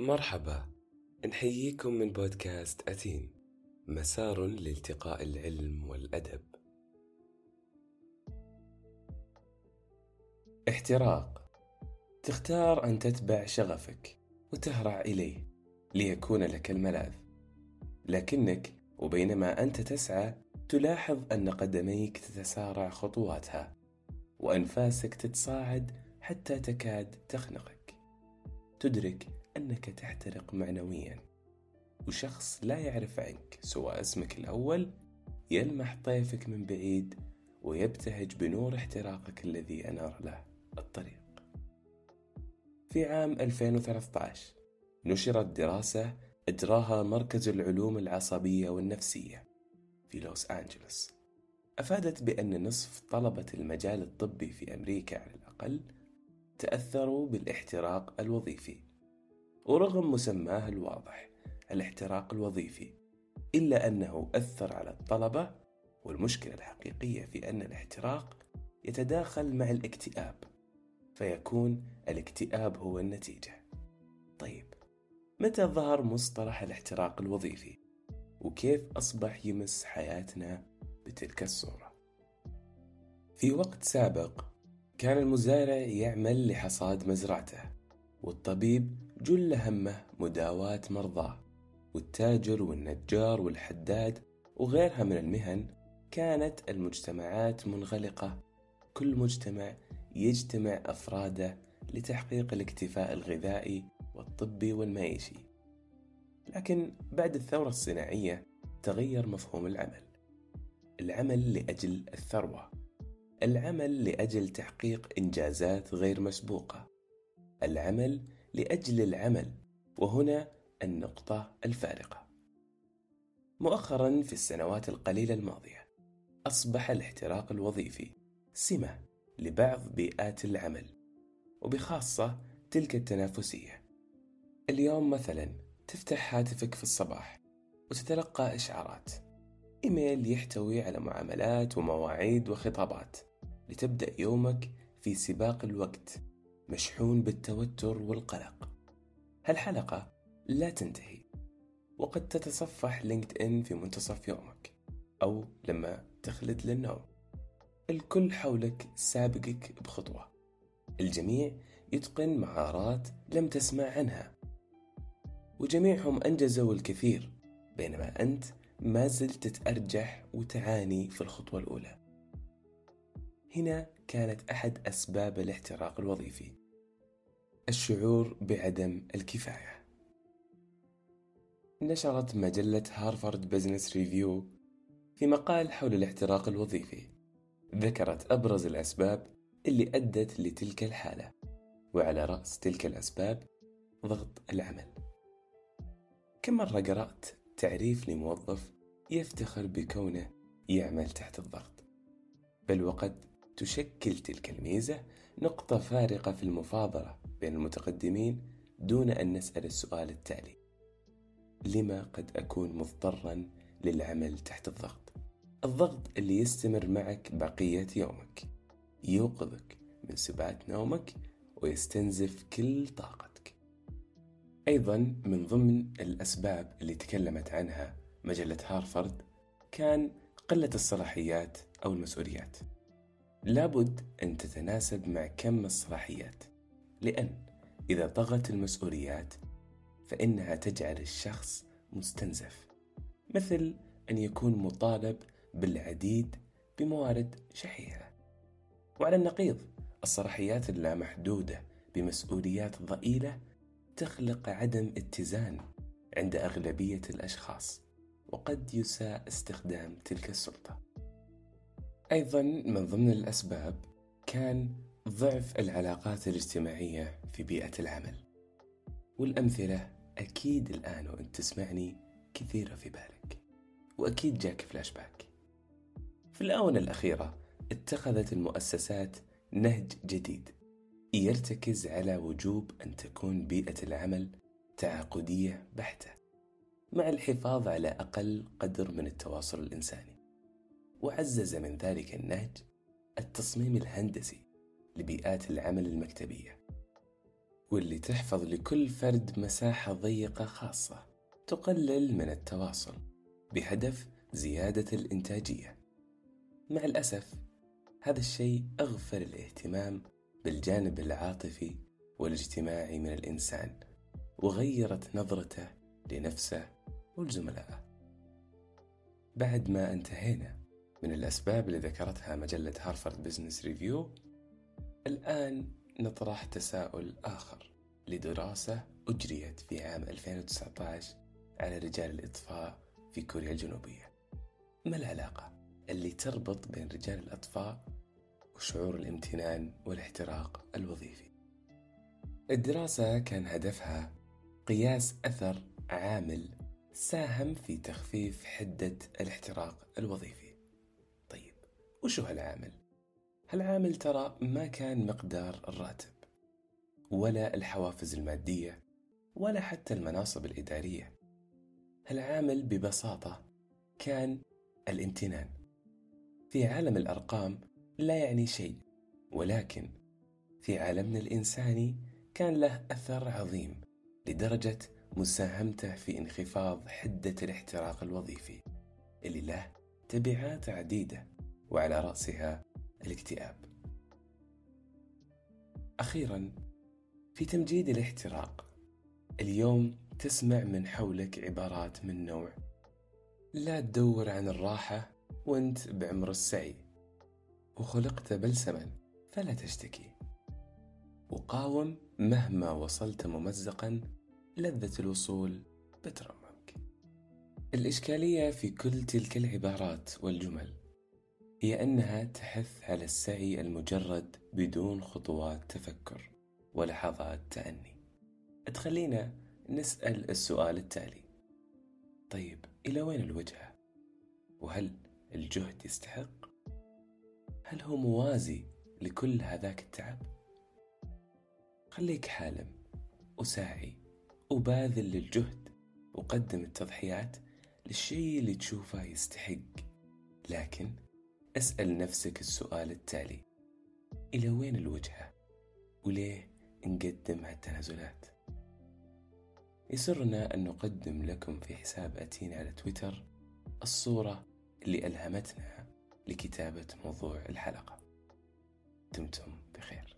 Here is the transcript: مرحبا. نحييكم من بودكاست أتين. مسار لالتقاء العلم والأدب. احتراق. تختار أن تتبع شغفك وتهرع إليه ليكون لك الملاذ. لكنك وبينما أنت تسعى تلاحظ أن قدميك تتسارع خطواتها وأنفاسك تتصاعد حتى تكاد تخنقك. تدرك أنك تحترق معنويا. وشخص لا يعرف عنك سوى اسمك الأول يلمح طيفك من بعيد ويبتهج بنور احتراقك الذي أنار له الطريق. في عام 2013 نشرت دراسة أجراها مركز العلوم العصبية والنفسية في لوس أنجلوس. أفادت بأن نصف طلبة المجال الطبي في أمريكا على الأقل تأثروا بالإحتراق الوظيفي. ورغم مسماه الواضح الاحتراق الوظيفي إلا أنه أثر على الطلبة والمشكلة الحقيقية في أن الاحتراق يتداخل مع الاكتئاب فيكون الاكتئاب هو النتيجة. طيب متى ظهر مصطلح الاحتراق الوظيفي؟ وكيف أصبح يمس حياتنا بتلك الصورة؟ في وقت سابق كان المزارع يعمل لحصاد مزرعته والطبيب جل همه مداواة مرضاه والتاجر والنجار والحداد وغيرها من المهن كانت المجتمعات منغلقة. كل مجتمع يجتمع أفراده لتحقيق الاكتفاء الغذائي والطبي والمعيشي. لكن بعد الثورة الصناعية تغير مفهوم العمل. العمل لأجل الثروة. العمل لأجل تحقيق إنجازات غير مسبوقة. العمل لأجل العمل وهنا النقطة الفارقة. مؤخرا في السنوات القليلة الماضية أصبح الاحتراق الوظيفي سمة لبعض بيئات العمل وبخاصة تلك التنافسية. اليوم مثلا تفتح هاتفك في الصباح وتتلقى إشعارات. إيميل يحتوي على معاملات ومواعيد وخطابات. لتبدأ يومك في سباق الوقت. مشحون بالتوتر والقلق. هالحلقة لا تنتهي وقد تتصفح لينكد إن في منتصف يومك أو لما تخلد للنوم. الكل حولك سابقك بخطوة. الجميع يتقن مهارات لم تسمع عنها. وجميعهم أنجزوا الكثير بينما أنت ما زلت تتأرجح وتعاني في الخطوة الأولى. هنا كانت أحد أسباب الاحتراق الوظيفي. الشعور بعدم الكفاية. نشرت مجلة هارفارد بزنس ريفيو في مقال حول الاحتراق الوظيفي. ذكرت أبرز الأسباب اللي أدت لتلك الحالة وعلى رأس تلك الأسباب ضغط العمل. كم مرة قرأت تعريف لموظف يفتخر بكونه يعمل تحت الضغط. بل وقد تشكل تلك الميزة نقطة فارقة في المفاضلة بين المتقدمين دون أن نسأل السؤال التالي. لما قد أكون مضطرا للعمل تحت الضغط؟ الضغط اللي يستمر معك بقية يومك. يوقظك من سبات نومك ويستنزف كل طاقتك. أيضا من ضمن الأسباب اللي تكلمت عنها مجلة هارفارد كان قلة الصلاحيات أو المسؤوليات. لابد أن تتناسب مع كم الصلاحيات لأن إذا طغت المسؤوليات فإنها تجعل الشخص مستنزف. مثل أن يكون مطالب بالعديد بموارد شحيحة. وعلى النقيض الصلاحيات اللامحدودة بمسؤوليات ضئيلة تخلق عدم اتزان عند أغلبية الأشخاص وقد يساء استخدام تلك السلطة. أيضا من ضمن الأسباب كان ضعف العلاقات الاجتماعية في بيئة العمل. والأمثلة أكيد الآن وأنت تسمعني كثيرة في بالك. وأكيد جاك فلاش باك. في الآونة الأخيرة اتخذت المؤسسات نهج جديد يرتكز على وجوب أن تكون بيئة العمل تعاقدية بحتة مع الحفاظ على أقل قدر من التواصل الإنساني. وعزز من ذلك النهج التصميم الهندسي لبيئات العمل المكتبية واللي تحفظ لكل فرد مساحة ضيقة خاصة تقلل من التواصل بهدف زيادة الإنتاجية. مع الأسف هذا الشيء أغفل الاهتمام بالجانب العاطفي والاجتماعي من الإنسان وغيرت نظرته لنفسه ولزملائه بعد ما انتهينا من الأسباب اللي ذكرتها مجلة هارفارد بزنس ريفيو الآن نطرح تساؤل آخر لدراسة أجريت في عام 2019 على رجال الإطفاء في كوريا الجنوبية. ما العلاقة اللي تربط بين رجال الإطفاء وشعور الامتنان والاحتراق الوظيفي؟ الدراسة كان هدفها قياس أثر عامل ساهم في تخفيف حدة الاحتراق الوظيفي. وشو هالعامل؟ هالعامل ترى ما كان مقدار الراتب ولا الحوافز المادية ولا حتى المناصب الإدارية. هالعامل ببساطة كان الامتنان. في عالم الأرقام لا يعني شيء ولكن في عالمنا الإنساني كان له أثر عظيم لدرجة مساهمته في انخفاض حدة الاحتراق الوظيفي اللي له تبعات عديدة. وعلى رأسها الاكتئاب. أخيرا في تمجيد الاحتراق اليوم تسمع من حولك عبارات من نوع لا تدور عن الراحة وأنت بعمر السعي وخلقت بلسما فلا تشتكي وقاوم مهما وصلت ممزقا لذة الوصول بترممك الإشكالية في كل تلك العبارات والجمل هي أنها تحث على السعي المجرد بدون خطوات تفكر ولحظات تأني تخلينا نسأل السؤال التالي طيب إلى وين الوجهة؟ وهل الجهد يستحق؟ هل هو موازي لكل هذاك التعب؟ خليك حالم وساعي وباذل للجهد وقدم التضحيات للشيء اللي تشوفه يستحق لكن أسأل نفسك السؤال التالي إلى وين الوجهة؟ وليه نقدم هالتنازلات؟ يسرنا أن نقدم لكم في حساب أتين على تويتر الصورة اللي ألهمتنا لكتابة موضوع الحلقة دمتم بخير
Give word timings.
مرحبا. 0.00 0.64
نحييكم 1.26 1.94
من 1.94 2.12
بودكاست 2.12 2.88
أتين. 2.88 3.30
مسار 3.88 4.46
لالتقاء 4.46 5.22
العلم 5.22 5.88
والأدب. 5.88 6.40
احتراق. 10.68 11.42
تختار 12.22 12.84
أن 12.84 12.98
تتبع 12.98 13.46
شغفك 13.46 14.18
وتهرع 14.52 15.00
إليه 15.00 15.46
ليكون 15.94 16.42
لك 16.42 16.70
الملاذ. 16.70 17.12
لكنك 18.04 18.74
وبينما 18.98 19.62
أنت 19.62 19.80
تسعى 19.80 20.34
تلاحظ 20.68 21.32
أن 21.32 21.50
قدميك 21.50 22.18
تتسارع 22.18 22.90
خطواتها 22.90 23.76
وأنفاسك 24.38 25.14
تتصاعد 25.14 25.90
حتى 26.20 26.58
تكاد 26.58 27.16
تخنقك. 27.28 27.94
تدرك 28.80 29.39
أنك 29.56 29.90
تحترق 29.90 30.54
معنويا. 30.54 31.18
وشخص 32.08 32.60
لا 32.62 32.78
يعرف 32.78 33.20
عنك 33.20 33.58
سوى 33.62 34.00
اسمك 34.00 34.38
الأول 34.38 34.90
يلمح 35.50 35.98
طيفك 36.04 36.48
من 36.48 36.66
بعيد 36.66 37.14
ويبتهج 37.62 38.36
بنور 38.36 38.74
احتراقك 38.74 39.44
الذي 39.44 39.88
أنار 39.88 40.20
له 40.24 40.44
الطريق. 40.78 41.20
في 42.90 43.04
عام 43.04 43.32
2013 43.32 44.54
نشرت 45.04 45.46
دراسة 45.46 46.16
أجراها 46.48 47.02
مركز 47.02 47.48
العلوم 47.48 47.98
العصبية 47.98 48.70
والنفسية 48.70 49.44
في 50.08 50.20
لوس 50.20 50.50
أنجلوس. 50.50 51.10
أفادت 51.78 52.22
بأن 52.22 52.66
نصف 52.66 53.00
طلبة 53.00 53.46
المجال 53.54 54.02
الطبي 54.02 54.50
في 54.50 54.74
أمريكا 54.74 55.18
على 55.18 55.34
الأقل 55.34 55.80
تأثروا 56.58 57.28
بالإحتراق 57.28 58.20
الوظيفي. 58.20 58.89
ورغم 59.64 60.10
مسماه 60.10 60.68
الواضح 60.68 61.30
الاحتراق 61.70 62.34
الوظيفي 62.34 62.94
إلا 63.54 63.86
أنه 63.86 64.30
أثر 64.34 64.72
على 64.72 64.90
الطلبة 64.90 65.50
والمشكلة 66.04 66.54
الحقيقية 66.54 67.26
في 67.26 67.50
أن 67.50 67.62
الاحتراق 67.62 68.36
يتداخل 68.84 69.54
مع 69.54 69.70
الاكتئاب 69.70 70.34
فيكون 71.14 71.84
الاكتئاب 72.08 72.76
هو 72.76 72.98
النتيجة. 72.98 73.64
طيب 74.38 74.74
متى 75.40 75.64
ظهر 75.64 76.02
مصطلح 76.02 76.62
الاحتراق 76.62 77.20
الوظيفي؟ 77.20 77.78
وكيف 78.40 78.80
أصبح 78.96 79.46
يمس 79.46 79.84
حياتنا 79.84 80.66
بتلك 81.06 81.42
الصورة؟ 81.42 81.92
في 83.36 83.52
وقت 83.52 83.84
سابق 83.84 84.44
كان 84.98 85.18
المزارع 85.18 85.74
يعمل 85.74 86.48
لحصاد 86.48 87.08
مزرعته 87.08 87.62
والطبيب 88.22 89.09
جل 89.22 89.54
همه 89.54 90.04
مداواة 90.18 90.80
مرضاه 90.90 91.38
والتاجر 91.94 92.62
والنجار 92.62 93.40
والحداد 93.40 94.18
وغيرها 94.56 95.04
من 95.04 95.16
المهن 95.16 95.66
كانت 96.10 96.60
المجتمعات 96.68 97.68
منغلقة. 97.68 98.42
كل 98.94 99.16
مجتمع 99.16 99.76
يجتمع 100.14 100.82
أفراده 100.86 101.56
لتحقيق 101.94 102.52
الاكتفاء 102.52 103.12
الغذائي 103.12 103.84
والطبي 104.14 104.72
والمعيشي. 104.72 105.36
لكن 106.56 106.92
بعد 107.12 107.34
الثورة 107.34 107.68
الصناعية 107.68 108.46
تغير 108.82 109.28
مفهوم 109.28 109.66
العمل. 109.66 110.02
العمل 111.00 111.54
لأجل 111.54 112.04
الثروة. 112.14 112.70
العمل 113.42 114.04
لأجل 114.04 114.48
تحقيق 114.48 115.08
إنجازات 115.18 115.94
غير 115.94 116.20
مسبوقة. 116.20 116.86
العمل 117.62 118.20
لأجل 118.54 119.00
العمل 119.00 119.52
وهنا 119.96 120.52
النقطة 120.82 121.56
الفارقة. 121.64 122.26
مؤخرا 123.60 124.22
في 124.22 124.32
السنوات 124.32 124.88
القليلة 124.88 125.34
الماضية 125.34 125.88
أصبح 126.46 126.90
الاحتراق 126.90 127.52
الوظيفي 127.52 128.10
سمة 128.54 128.98
لبعض 129.38 129.88
بيئات 129.94 130.44
العمل 130.44 130.84
وبخاصة 131.62 132.38
تلك 132.70 132.94
التنافسية. 132.94 133.82
اليوم 134.70 135.10
مثلا 135.10 135.52
تفتح 135.88 136.34
هاتفك 136.34 136.74
في 136.74 136.82
الصباح 136.82 137.40
وتتلقى 137.90 138.54
إشعارات. 138.54 139.10
إيميل 139.84 140.32
يحتوي 140.32 140.82
على 140.82 141.00
معاملات 141.00 141.78
ومواعيد 141.78 142.48
وخطابات. 142.48 143.16
لتبدأ 143.68 144.20
يومك 144.20 144.70
في 145.00 145.14
سباق 145.14 145.64
الوقت. 145.64 146.29
مشحون 146.70 147.22
بالتوتر 147.22 147.98
والقلق. 147.98 148.68
هالحلقة 149.44 150.12
لا 150.46 150.70
تنتهي 150.70 151.22
وقد 151.98 152.28
تتصفح 152.28 153.04
لينكد 153.04 153.38
إن 153.42 153.62
في 153.62 153.74
منتصف 153.74 154.28
يومك 154.28 154.72
أو 155.22 155.44
لما 155.68 156.04
تخلد 156.22 156.66
للنوم. 156.66 157.00
الكل 157.90 158.32
حولك 158.32 158.88
سابقك 158.94 159.82
بخطوة. 159.82 160.28
الجميع 161.00 161.52
يتقن 161.92 162.38
مهارات 162.38 163.08
لم 163.34 163.48
تسمع 163.48 163.84
عنها. 163.84 164.34
وجميعهم 165.60 166.22
أنجزوا 166.22 166.74
الكثير 166.74 167.30
بينما 167.76 168.22
أنت 168.22 168.44
ما 168.80 169.06
زلت 169.06 169.46
تتأرجح 169.48 170.24
وتعاني 170.34 171.10
في 171.10 171.20
الخطوة 171.20 171.60
الأولى. 171.60 171.99
هنا 173.56 173.86
كانت 174.08 174.50
أحد 174.50 174.86
أسباب 174.88 175.38
الاحتراق 175.38 176.00
الوظيفي. 176.00 176.52
الشعور 177.68 178.36
بعدم 178.40 179.08
الكفاية. 179.14 179.84
نشرت 181.82 182.36
مجلة 182.36 182.82
هارفارد 182.92 183.48
بزنس 183.48 183.96
ريفيو 183.96 184.44
في 185.16 185.26
مقال 185.26 185.72
حول 185.72 185.94
الاحتراق 185.94 186.48
الوظيفي. 186.48 187.02
ذكرت 187.74 188.32
أبرز 188.32 188.66
الأسباب 188.66 189.26
اللي 189.66 189.88
أدت 189.94 190.40
لتلك 190.40 190.84
الحالة 190.84 191.32
وعلى 191.94 192.24
رأس 192.24 192.58
تلك 192.58 192.86
الأسباب 192.86 193.46
ضغط 194.06 194.42
العمل. 194.52 194.86
كم 196.42 196.54
مرة 196.54 196.80
قرأت 196.80 197.26
تعريف 197.56 198.08
لموظف 198.08 198.72
يفتخر 199.10 199.66
بكونه 199.66 200.30
يعمل 200.68 201.10
تحت 201.10 201.38
الضغط. 201.38 201.84
بل 202.68 202.82
وقد 202.82 203.29
تشكل 203.60 204.18
تلك 204.18 204.50
الميزة 204.50 205.00
نقطة 205.38 205.78
فارقة 205.78 206.32
في 206.32 206.42
المفاضلة 206.42 207.16
بين 207.40 207.54
المتقدمين 207.54 208.42
دون 208.78 209.10
أن 209.10 209.32
نسأل 209.32 209.64
السؤال 209.64 210.10
التالي. 210.10 210.56
لما 211.66 212.02
قد 212.02 212.30
أكون 212.36 212.72
مضطرا 212.72 213.48
للعمل 213.84 214.38
تحت 214.38 214.68
الضغط؟ 214.68 215.12
الضغط 215.64 216.10
اللي 216.18 216.38
يستمر 216.38 216.88
معك 216.88 217.34
بقية 217.34 217.86
يومك. 217.96 218.42
يوقظك 219.04 219.78
من 220.08 220.16
سبات 220.16 220.68
نومك 220.68 221.14
ويستنزف 221.62 222.44
كل 222.52 222.88
طاقتك. 222.88 223.54
أيضا 224.68 224.96
من 225.24 225.46
ضمن 225.46 225.92
الأسباب 226.00 226.76
اللي 226.80 226.94
تكلمت 226.94 227.50
عنها 227.50 227.96
مجلة 228.24 228.58
هارفارد 228.66 229.22
كان 229.72 230.10
قلة 230.48 230.70
الصلاحيات 230.74 231.58
أو 231.84 231.92
المسؤوليات. 231.92 232.56
لابد 233.42 234.00
أن 234.22 234.36
تتناسب 234.36 235.08
مع 235.08 235.26
كم 235.26 235.64
الصلاحيات 235.64 236.44
لأن 237.02 237.30
إذا 237.90 238.06
طغت 238.06 238.50
المسؤوليات 238.50 239.34
فإنها 240.08 240.56
تجعل 240.56 240.98
الشخص 240.98 241.64
مستنزف. 241.92 242.66
مثل 243.34 243.74
أن 244.10 244.18
يكون 244.18 244.58
مطالب 244.58 245.16
بالعديد 245.54 246.36
بموارد 246.78 247.34
شحيحة. 247.54 248.10
وعلى 249.00 249.16
النقيض 249.16 249.62
الصلاحيات 250.02 250.70
اللامحدودة 250.70 251.62
بمسؤوليات 251.94 252.82
ضئيلة 252.82 253.40
تخلق 253.96 254.48
عدم 254.48 254.92
اتزان 254.96 255.58
عند 256.16 256.36
أغلبية 256.36 257.02
الأشخاص 257.10 257.82
وقد 258.28 258.74
يساء 258.74 259.24
استخدام 259.28 259.96
تلك 260.04 260.30
السلطة. 260.30 260.89
أيضا 262.12 262.42
من 262.42 262.86
ضمن 262.86 263.10
الأسباب 263.10 263.74
كان 264.26 264.68
ضعف 265.08 265.58
العلاقات 265.58 266.28
الاجتماعية 266.28 267.20
في 267.32 267.42
بيئة 267.42 267.70
العمل. 267.78 268.14
والأمثلة 269.18 269.90
أكيد 270.18 270.70
الآن 270.70 271.08
وأنت 271.08 271.36
تسمعني 271.36 271.96
كثيرة 272.34 272.74
في 272.74 272.88
بالك. 272.88 273.38
وأكيد 273.98 274.38
جاك 274.38 274.62
فلاش 274.62 274.92
باك. 274.92 275.24
في 276.32 276.40
الآونة 276.40 276.78
الأخيرة 276.78 277.34
اتخذت 277.72 278.32
المؤسسات 278.32 279.16
نهج 279.52 279.92
جديد 280.06 280.50
يرتكز 281.14 281.86
على 281.86 282.16
وجوب 282.16 282.70
أن 282.86 282.96
تكون 282.96 283.46
بيئة 283.46 283.82
العمل 283.82 284.28
تعاقدية 284.76 285.66
بحتة 285.76 286.10
مع 286.92 287.08
الحفاظ 287.08 287.68
على 287.68 287.88
أقل 287.88 288.44
قدر 288.60 288.90
من 288.92 289.06
التواصل 289.06 289.60
الإنساني. 289.60 290.19
وعزز 291.02 291.56
من 291.56 291.76
ذلك 291.76 292.14
النهج 292.14 292.56
التصميم 293.18 293.76
الهندسي 293.76 294.46
لبيئات 294.96 295.50
العمل 295.50 295.86
المكتبية 295.86 296.60
واللي 297.70 297.98
تحفظ 297.98 298.44
لكل 298.44 298.88
فرد 298.88 299.38
مساحة 299.38 299.92
ضيقة 299.92 300.44
خاصة 300.44 301.06
تقلل 301.46 302.14
من 302.14 302.28
التواصل 302.30 302.94
بهدف 303.54 304.06
زيادة 304.32 304.98
الإنتاجية. 304.98 305.76
مع 306.70 306.84
الأسف 306.84 307.34
هذا 308.02 308.18
الشيء 308.18 308.64
أغفل 308.80 309.22
الاهتمام 309.22 310.02
بالجانب 310.44 311.00
العاطفي 311.00 311.74
والاجتماعي 312.18 312.98
من 312.98 313.12
الإنسان 313.12 313.80
وغيرت 314.38 315.16
نظرته 315.16 315.68
لنفسه 316.10 316.68
ولزملائه 317.16 317.84
بعد 319.36 319.70
ما 319.70 319.92
انتهينا 319.92 320.59
من 321.02 321.12
الأسباب 321.12 321.68
اللي 321.68 321.78
ذكرتها 321.78 322.36
مجلة 322.36 322.74
هارفارد 322.80 323.22
بزنس 323.22 323.64
ريفيو 323.64 324.14
الآن 325.06 325.72
نطرح 326.00 326.44
تساؤل 326.44 327.14
آخر 327.24 327.70
لدراسة 328.08 328.84
أجريت 329.08 329.60
في 329.60 329.82
عام 329.82 330.02
2019 330.02 331.16
على 331.60 331.78
رجال 331.78 332.10
الإطفاء 332.10 332.78
في 333.12 333.22
كوريا 333.22 333.52
الجنوبية. 333.52 334.12
ما 334.86 334.96
العلاقة 334.96 335.52
اللي 335.88 336.10
تربط 336.10 336.68
بين 336.68 336.88
رجال 336.88 337.18
الإطفاء 337.18 337.84
وشعور 338.56 338.96
الامتنان 338.96 339.72
والاحتراق 339.86 340.64
الوظيفي؟ 340.76 341.30
الدراسة 342.50 343.18
كان 343.18 343.46
هدفها 343.46 344.12
قياس 344.66 345.14
أثر 345.24 345.62
عامل 345.90 346.48
ساهم 346.92 347.54
في 347.54 347.76
تخفيف 347.76 348.44
حدة 348.44 348.96
الاحتراق 349.20 349.88
الوظيفي. 349.98 350.49
وشو 352.02 352.22
هالعامل؟ 352.22 352.72
هالعامل 353.50 353.94
ترى 353.94 354.36
ما 354.40 354.66
كان 354.66 355.06
مقدار 355.06 355.60
الراتب 355.68 356.12
ولا 357.10 357.54
الحوافز 357.54 358.14
المادية 358.14 358.80
ولا 359.34 359.60
حتى 359.60 359.94
المناصب 359.94 360.44
الإدارية. 360.44 361.12
هالعامل 362.06 362.62
ببساطة 362.62 363.42
كان 363.98 364.40
الامتنان. 364.88 365.48
في 366.50 366.66
عالم 366.66 366.96
الأرقام 366.96 367.60
لا 367.98 368.16
يعني 368.16 368.46
شيء 368.46 368.78
ولكن 369.32 369.90
في 370.62 370.78
عالمنا 370.78 371.18
الإنساني 371.18 371.96
كان 372.34 372.60
له 372.60 372.86
أثر 372.90 373.28
عظيم 373.28 373.80
لدرجة 374.28 374.78
مساهمته 375.16 375.94
في 375.94 376.18
انخفاض 376.18 376.88
حدة 376.88 377.34
الاحتراق 377.42 378.02
الوظيفي 378.02 378.60
اللي 379.24 379.40
له 379.40 379.72
تبعات 380.08 380.68
عديدة. 380.68 381.39
وعلى 381.70 382.00
رأسها 382.00 382.62
الاكتئاب. 383.06 383.56
أخيرا 386.00 386.52
في 387.34 387.44
تمجيد 387.44 387.88
الاحتراق 387.88 388.64
اليوم 389.40 389.98
تسمع 390.18 390.64
من 390.64 390.86
حولك 390.86 391.38
عبارات 391.44 392.04
من 392.04 392.26
نوع 392.26 392.52
لا 393.54 393.80
تدور 393.80 394.30
عن 394.30 394.48
الراحة 394.48 395.12
وأنت 395.46 395.88
بعمر 395.88 396.30
السعي 396.30 396.76
وخلقت 397.76 398.32
بلسما 398.32 398.90
فلا 399.32 399.54
تشتكي 399.54 400.10
وقاوم 401.30 401.96
مهما 402.18 402.70
وصلت 402.70 403.26
ممزقا 403.26 404.00
لذة 404.56 405.00
الوصول 405.00 405.62
بترممك 406.04 406.74
الإشكالية 407.74 408.50
في 408.50 408.70
كل 408.70 409.02
تلك 409.02 409.36
العبارات 409.36 410.10
والجمل 410.22 410.79
هي 411.62 411.82
أنها 411.82 412.24
تحث 412.24 412.82
على 412.82 413.04
السعي 413.04 413.60
المجرد 413.60 414.36
بدون 414.52 415.02
خطوات 415.02 415.60
تفكر 415.68 416.30
ولحظات 416.74 417.40
تأني 417.50 417.96
تخلينا 418.74 419.34
نسأل 419.68 420.30
السؤال 420.30 420.76
التالي 420.76 421.22
طيب 422.30 422.64
إلى 422.86 423.02
وين 423.02 423.20
الوجهة؟ 423.20 423.74
وهل 424.60 424.90
الجهد 425.34 425.84
يستحق؟ 425.84 426.46
هل 427.64 427.82
هو 427.82 427.96
موازي 427.96 428.64
لكل 429.02 429.42
هذاك 429.42 429.80
التعب؟ 429.80 430.18
خليك 431.90 432.26
حالم 432.26 432.72
وساعي 433.38 433.96
وباذل 434.50 435.04
للجهد 435.04 435.68
وقدم 436.14 436.64
التضحيات 436.64 437.36
للشيء 437.86 438.38
اللي 438.38 438.54
تشوفه 438.54 439.04
يستحق 439.04 439.58
لكن 440.50 440.90
أسأل 441.60 441.98
نفسك 441.98 442.40
السؤال 442.40 442.90
التالي 442.90 443.44
إلى 444.34 444.48
وين 444.48 444.76
الوجهة؟ 444.76 445.34
وليه 446.04 446.50
نقدم 446.86 447.44
هالتنازلات؟ 447.44 448.26
يسرنا 449.90 450.54
أن 450.54 450.64
نقدم 450.64 451.22
لكم 451.22 451.60
في 451.60 451.76
حساب 451.76 452.16
أتين 452.16 452.52
على 452.52 452.72
تويتر 452.72 453.24
الصورة 453.82 454.46
اللي 454.82 455.06
ألهمتنا 455.06 455.86
لكتابة 456.26 456.86
موضوع 457.04 457.42
الحلقة 457.48 457.96
دمتم 459.12 459.58
بخير 459.74 460.16